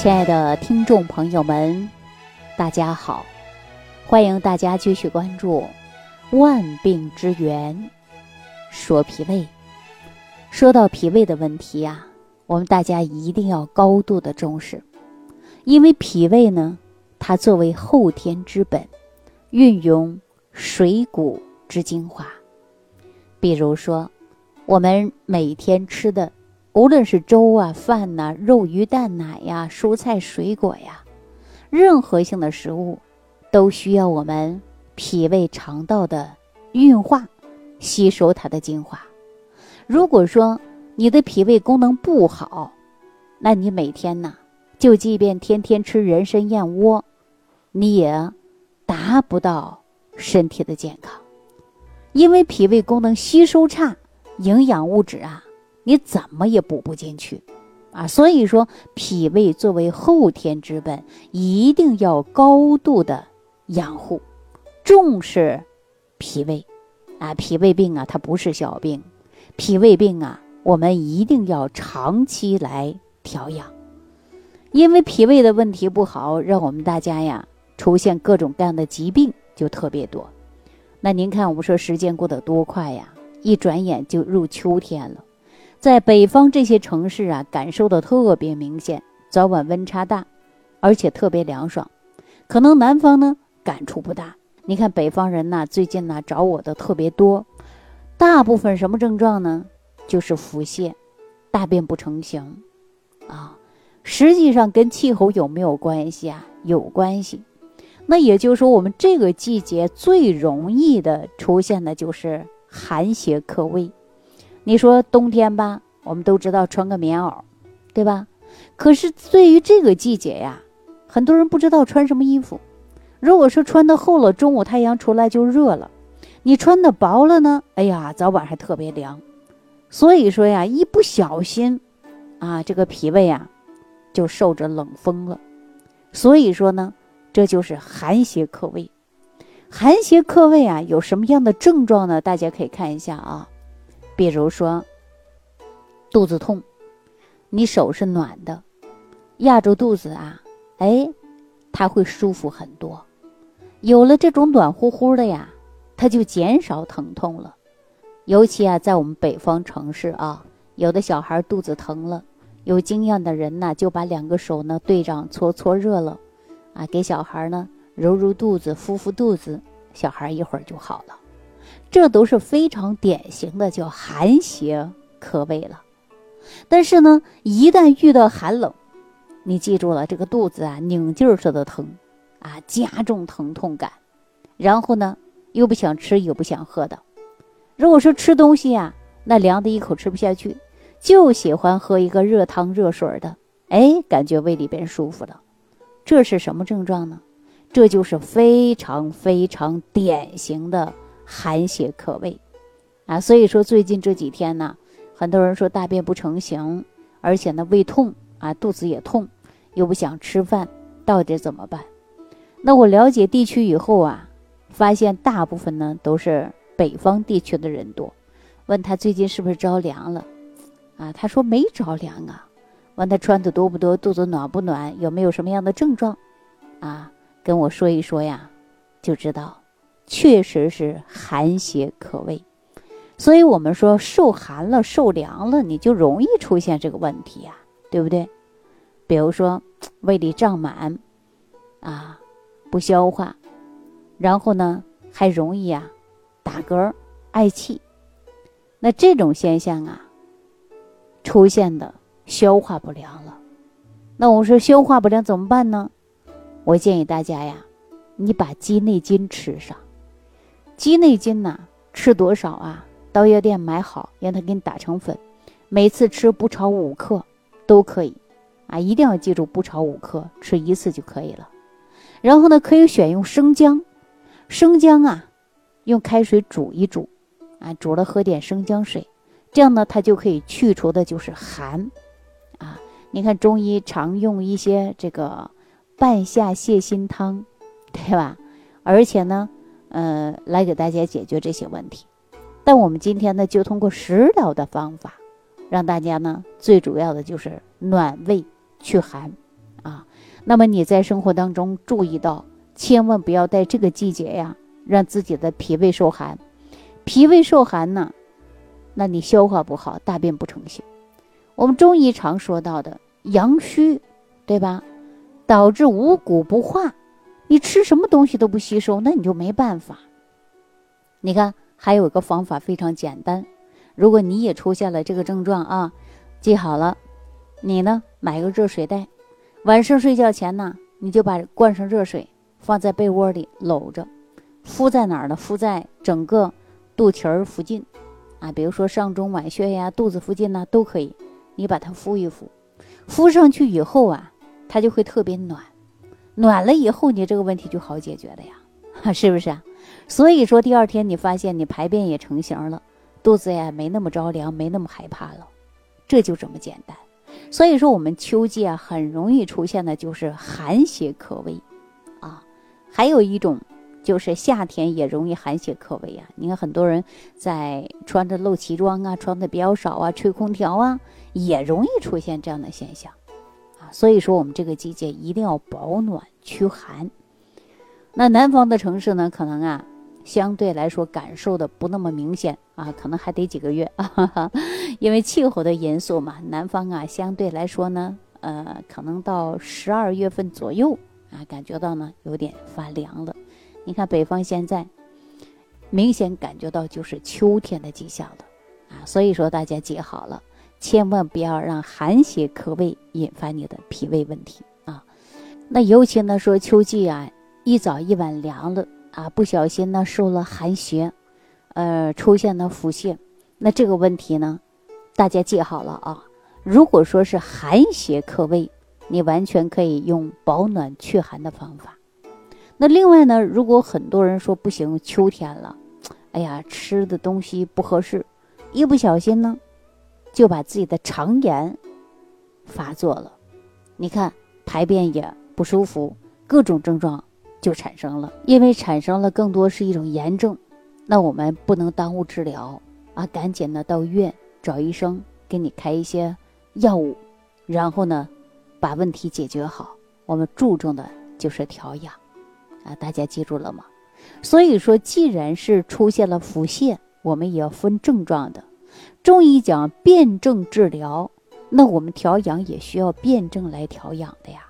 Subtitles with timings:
[0.00, 1.86] 亲爱的听众朋友们，
[2.56, 3.22] 大家好！
[4.06, 5.62] 欢迎大家继续关注
[6.38, 7.76] 《万病之源》，
[8.70, 9.46] 说脾胃。
[10.50, 12.06] 说到脾胃的问题呀，
[12.46, 14.82] 我们大家一定要高度的重视，
[15.64, 16.78] 因为脾胃呢，
[17.18, 18.82] 它作为后天之本，
[19.50, 20.18] 运用
[20.54, 21.38] 水谷
[21.68, 22.26] 之精华。
[23.38, 24.10] 比如说，
[24.64, 26.32] 我们每天吃的。
[26.72, 31.02] 无论是粥啊、饭呐、肉、鱼、蛋、奶呀、蔬菜、水果呀，
[31.68, 32.98] 任何性的食物，
[33.50, 34.62] 都需要我们
[34.94, 36.30] 脾胃肠道的
[36.72, 37.28] 运化、
[37.80, 39.00] 吸收它的精华。
[39.88, 40.60] 如果说
[40.94, 42.70] 你的脾胃功能不好，
[43.40, 44.36] 那你每天呢，
[44.78, 47.04] 就即便天天吃人参燕窝，
[47.72, 48.30] 你也
[48.86, 49.82] 达不到
[50.16, 51.20] 身体的健康，
[52.12, 53.96] 因为脾胃功能吸收差，
[54.38, 55.42] 营养物质啊。
[55.82, 57.42] 你怎么也补不进去，
[57.90, 63.24] 啊，所以说脾胃作为后天之本，一定要高度的
[63.66, 64.20] 养护，
[64.84, 65.62] 重视
[66.18, 66.64] 脾胃，
[67.18, 69.02] 啊，脾胃病啊，它不是小病，
[69.56, 73.66] 脾胃病啊，我们一定要长期来调养，
[74.72, 77.46] 因为脾胃的问题不好，让我们大家呀
[77.78, 80.28] 出现各种各样的疾病就特别多。
[81.00, 83.08] 那您看，我们说时间过得多快呀，
[83.40, 85.24] 一转眼就入秋天了。
[85.80, 90.26] 在北方这些城市啊，感受的特别明显，早晚温差大，
[90.78, 91.90] 而且特别凉爽。
[92.46, 94.36] 可能南方呢感触不大。
[94.66, 97.46] 你看北方人呐，最近呢找我的特别多，
[98.18, 99.64] 大部分什么症状呢？
[100.06, 100.92] 就是腹泻、
[101.50, 102.58] 大便不成形
[103.26, 103.56] 啊。
[104.02, 106.46] 实际上跟气候有没有关系啊？
[106.62, 107.42] 有关系。
[108.04, 113.90] 那也就是说，我们这个季节最容易的出现的就是寒邪克胃。
[114.64, 117.40] 你说冬天吧，我们都知道穿个棉袄，
[117.92, 118.26] 对吧？
[118.76, 120.60] 可是对于这个季节呀，
[121.06, 122.60] 很多人不知道穿什么衣服。
[123.20, 125.90] 如果说穿的厚了，中午太阳出来就热了；
[126.42, 129.20] 你穿的薄了呢，哎呀，早晚还特别凉。
[129.88, 131.80] 所以说呀，一不小心，
[132.38, 133.48] 啊，这个脾胃啊，
[134.12, 135.40] 就受着冷风了。
[136.12, 136.92] 所以说呢，
[137.32, 138.90] 这就是寒邪克胃。
[139.70, 142.20] 寒邪克胃啊，有什么样的症状呢？
[142.20, 143.48] 大家可以看一下啊。
[144.20, 144.84] 比如说，
[146.10, 146.62] 肚子痛，
[147.48, 148.62] 你手是暖的，
[149.38, 150.38] 压住肚子啊，
[150.76, 151.08] 哎，
[151.72, 153.02] 它会舒服很多。
[153.80, 155.48] 有了这种暖乎乎的呀，
[155.96, 157.56] 它就减少疼痛了。
[158.26, 160.44] 尤其啊，在我们北方城市啊，
[160.74, 162.22] 有的小孩肚子疼了，
[162.64, 166.20] 有经验的人呢，就把两个手呢对上搓搓热了，
[166.74, 169.58] 啊，给小孩呢揉揉肚子，敷敷肚子，
[169.94, 171.16] 小孩一会儿就好了。
[171.90, 175.82] 这都是非常典型的叫寒邪克胃了，
[176.68, 178.72] 但是呢，一旦遇到寒冷，
[179.44, 181.86] 你记住了，这个肚子啊拧劲儿似的疼，
[182.38, 183.90] 啊加重疼痛感，
[184.56, 185.16] 然后呢
[185.52, 186.98] 又不想吃又不想喝的，
[187.76, 188.94] 如果说吃东西呀，
[189.24, 190.56] 那凉的一口吃不下去，
[191.00, 193.36] 就喜欢喝一个热汤热水的，
[193.68, 195.40] 哎，感觉胃里边舒服了，
[196.04, 197.20] 这是什么症状呢？
[197.72, 200.92] 这就是非常非常典型的。
[201.32, 202.36] 寒邪克胃，
[203.06, 204.76] 啊，所以说最近这几天呢，
[205.14, 206.84] 很多人说大便不成形，
[207.20, 209.28] 而且呢胃痛啊，肚子也痛，
[209.74, 210.66] 又不想吃饭，
[211.04, 211.80] 到底怎么办？
[212.62, 214.28] 那我了解地区以后啊，
[214.70, 218.12] 发现大部分呢都是北方地区的人多。
[218.66, 220.26] 问他最近是不是着凉了？
[220.96, 222.48] 啊，他说没着凉啊。
[222.96, 226.18] 问他穿的多不多，肚子暖不暖，有没有什么样的症状？
[226.80, 227.12] 啊，
[227.44, 228.50] 跟我说一说呀，
[229.00, 229.59] 就知道。
[230.12, 232.44] 确实是寒邪克胃，
[233.16, 237.54] 所以我们说受寒了、受凉了，你就容易出现这个问题呀，
[237.92, 238.28] 对不对？
[239.06, 239.62] 比如说
[240.00, 240.98] 胃里胀满，
[241.78, 242.18] 啊，
[242.72, 243.36] 不消化，
[244.18, 244.82] 然后呢
[245.12, 245.88] 还容易啊
[246.42, 246.92] 打嗝、
[247.30, 247.80] 嗳气，
[248.80, 250.02] 那这种现象啊
[251.22, 251.94] 出现的
[252.26, 253.38] 消化不良了。
[254.16, 255.88] 那我说消化不良怎么办呢？
[256.64, 257.64] 我建议大家呀，
[258.16, 259.76] 你把鸡内金吃上。
[260.80, 261.58] 鸡内金呐，
[261.92, 262.86] 吃多少啊？
[263.12, 265.18] 到药店买好，让他给你打成粉，
[265.68, 267.22] 每次吃不超五克，
[267.66, 268.16] 都可以，
[268.66, 271.46] 啊，一定要记住不超五克，吃一次就可以了。
[272.22, 273.82] 然后呢，可以选用生姜，
[274.48, 275.26] 生姜啊，
[275.84, 277.10] 用开水煮一煮，
[277.58, 279.06] 啊，煮了喝点生姜水，
[279.52, 281.90] 这样呢，它就可以去除的就是寒，
[282.56, 282.80] 啊，
[283.10, 285.50] 你看中医常用一些这个
[285.98, 287.44] 半夏泻心汤，
[287.92, 288.38] 对吧？
[288.82, 289.50] 而且呢。
[289.90, 292.06] 呃，来给大家解决这些问题，
[292.64, 295.14] 但我们今天呢，就通过食疗的方法，
[295.68, 298.44] 让大家呢，最主要的就是暖胃
[298.78, 299.32] 祛寒，
[299.82, 300.06] 啊。
[300.44, 302.44] 那么你在生活当中注意到，
[302.74, 304.56] 千万不要在这个季节呀，
[304.86, 306.38] 让自己的脾胃受寒。
[307.04, 308.12] 脾胃受寒呢，
[308.94, 310.84] 那你消化不好，大便不成形。
[311.56, 314.00] 我们中医常说到的阳虚，
[314.46, 314.82] 对吧？
[315.46, 316.94] 导致五谷不化，
[317.50, 319.98] 你吃什么东西都不吸收，那你就没办法。
[321.20, 323.44] 你看，还有一个方法非常简单，
[323.96, 325.92] 如果你也出现了这个症状啊，
[326.40, 326.96] 记好了，
[327.60, 329.08] 你呢买个热水袋，
[329.64, 332.28] 晚上睡觉前呢，你就把灌上热水，
[332.60, 334.06] 放在被窝里搂着，
[334.62, 335.34] 敷在哪儿呢？
[335.34, 336.52] 敷在整个
[336.94, 337.84] 肚脐儿附近，
[338.38, 341.12] 啊，比如说上中脘穴呀、肚子附近呢都可以。
[341.56, 342.48] 你把它敷一敷，
[343.08, 344.30] 敷上去以后啊，
[344.68, 345.60] 它就会特别暖，
[346.40, 349.62] 暖了以后你这个问题就好解决了呀， 是不是啊？
[350.08, 352.82] 所以说第二天你发现你排便也成型了，
[353.22, 355.46] 肚子也没那么着凉，没那么害怕了，
[356.08, 356.96] 这就这么简单。
[357.50, 361.60] 所以说我们秋季啊很容易出现的就是寒邪克胃，
[362.20, 362.42] 啊，
[362.90, 363.58] 还有一种。
[364.02, 366.26] 就是夏天也容易寒邪克胃啊！
[366.34, 367.04] 你看很多人
[367.36, 370.98] 在穿着露脐装啊，穿的比较少啊，吹空调啊，
[371.34, 373.12] 也容易出现这样的现象。
[373.90, 377.10] 所以说我们这个季节一定要保暖驱寒。
[378.14, 379.84] 那南方的城市呢，可能啊
[380.24, 384.50] 相对来说感受的不那么明显啊，可能还得几个月啊，
[384.98, 386.38] 因为气候的因素嘛。
[386.48, 390.98] 南方啊相对来说呢，呃，可能到十二月份左右
[391.30, 393.34] 啊，感觉到呢有点发凉了。
[393.84, 394.86] 你看北方现在
[395.88, 398.44] 明显感觉到就是秋天的迹象了
[398.90, 400.42] 啊，所以说大家记好了，
[400.80, 405.04] 千万不要让寒邪克胃，引发你的脾胃问题啊。
[405.68, 407.30] 那尤其呢说秋季啊，
[407.64, 411.12] 一早一晚凉了啊，不小心呢受了寒邪，
[411.74, 413.16] 呃，出现了腹泻，
[413.58, 414.58] 那这个问题呢，
[415.14, 416.24] 大家记好了啊。
[416.62, 418.70] 如果说是寒邪克胃，
[419.08, 421.96] 你完全可以用保暖祛寒的方法。
[422.78, 425.76] 那另外呢，如果很多人说不行，秋天了，
[426.32, 428.24] 哎呀，吃的东西不合适，
[428.72, 429.56] 一不小心呢，
[430.32, 431.76] 就把自己的肠炎
[432.64, 433.32] 发作了。
[433.96, 434.32] 你看
[434.64, 436.16] 排便也不舒服，
[436.46, 437.22] 各种症状
[437.60, 438.32] 就产生了。
[438.46, 440.56] 因为产生了更多是一种炎症，
[441.06, 442.80] 那我们不能耽误治疗
[443.14, 444.32] 啊，赶紧的到医院
[444.62, 446.36] 找医生给你开一些
[446.74, 447.16] 药物，
[447.66, 448.28] 然后呢，
[448.78, 449.90] 把问题解决好。
[450.26, 452.14] 我们注重的就是调养。
[452.84, 453.84] 啊，大家记住了吗？
[454.42, 458.62] 所以说，既然是出现了腹泻，我们也要分症状的。
[459.22, 461.30] 中医讲辩证治疗，
[461.68, 464.66] 那我们调养也需要辩证来调养的呀。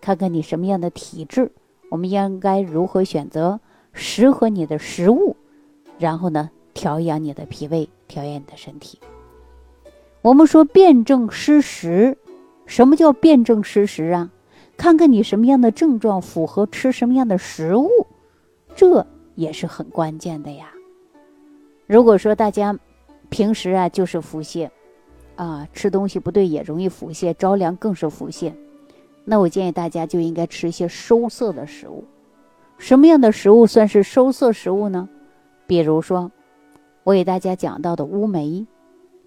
[0.00, 1.52] 看看你什么样的体质，
[1.90, 3.60] 我们应该如何选择
[3.92, 5.36] 适合你的食物，
[5.98, 8.98] 然后呢，调养你的脾胃，调养你的身体。
[10.22, 12.16] 我们说辩证失食，
[12.66, 14.30] 什么叫辩证失食啊？
[14.76, 17.88] 看看你什么样的症状符合吃什么样的食物，
[18.74, 20.70] 这也是很关键的呀。
[21.86, 22.78] 如果说大家
[23.30, 24.68] 平时啊就是腹泻，
[25.36, 28.52] 啊吃东西不对也容易腹泻，着凉更是腹泻，
[29.24, 32.04] 那我建议大家就应该吃一些收涩的食物。
[32.76, 35.08] 什么样的食物算是收涩食物呢？
[35.66, 36.30] 比如说
[37.04, 38.66] 我给大家讲到的乌梅，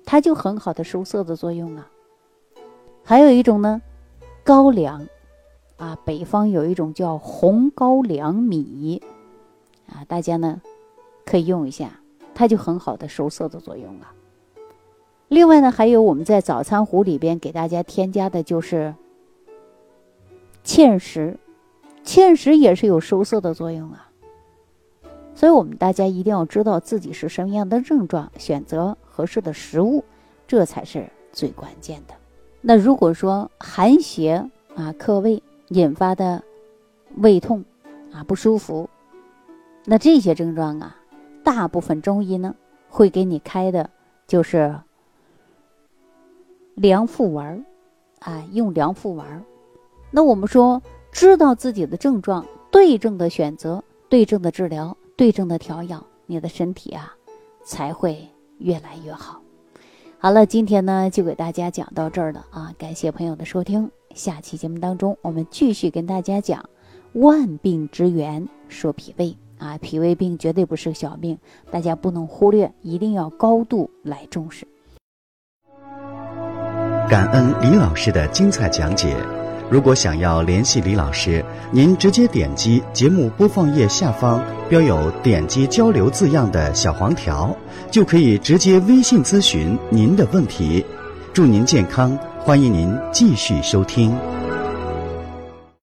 [0.05, 1.89] 它就很好的收涩的作用啊。
[3.03, 3.81] 还有一种呢，
[4.43, 5.07] 高粱。
[5.75, 9.01] 啊，北方有一种叫红高粱米，
[9.87, 10.61] 啊，大家呢
[11.25, 11.99] 可以用一下，
[12.33, 14.13] 它就很好的收涩的作用啊。
[15.27, 18.93] 另外呢，还有我们在早餐壶里边给大家添加的就是
[20.63, 21.37] 芡实，
[22.03, 24.09] 芡实也是有收涩的作用啊。
[25.35, 30.03] 所以我们大家一定要知道自己是什么样的症状，选择合适的食物，
[30.47, 32.13] 这才是最关键的。
[32.61, 36.43] 那如果说寒邪啊克胃，引发的
[37.17, 37.65] 胃痛
[38.13, 38.87] 啊不舒服，
[39.85, 40.95] 那这些症状啊，
[41.43, 42.55] 大部分中医呢
[42.89, 43.89] 会给你开的
[44.25, 44.75] 就是
[46.75, 47.65] 凉附丸
[48.19, 49.43] 啊，用凉附丸
[50.09, 50.81] 那我们说，
[51.11, 57.13] 知道自己的症状，对症的选择，对症的治疗，对症的调养，你的身体啊
[57.63, 59.41] 才会越来越好。
[60.19, 63.91] 好了，今天呢就给大家讲到这儿了啊，感谢朋友的收听。
[64.15, 66.69] 下期节目当中，我们继续跟大家讲
[67.13, 71.37] 万病之源，说脾胃啊，脾胃病绝对不是小病，
[71.71, 74.67] 大家不能忽略，一定要高度来重视。
[77.09, 79.15] 感恩李老师的精彩讲解。
[79.69, 87.55] 如果想要联系李老师，您直接点击节目播放页下方标有“点击交流”字样的小黄条，
[87.89, 90.85] 就可以直接微信咨询您的问题。
[91.33, 92.19] 祝您健康！
[92.39, 94.13] 欢迎您继续收听。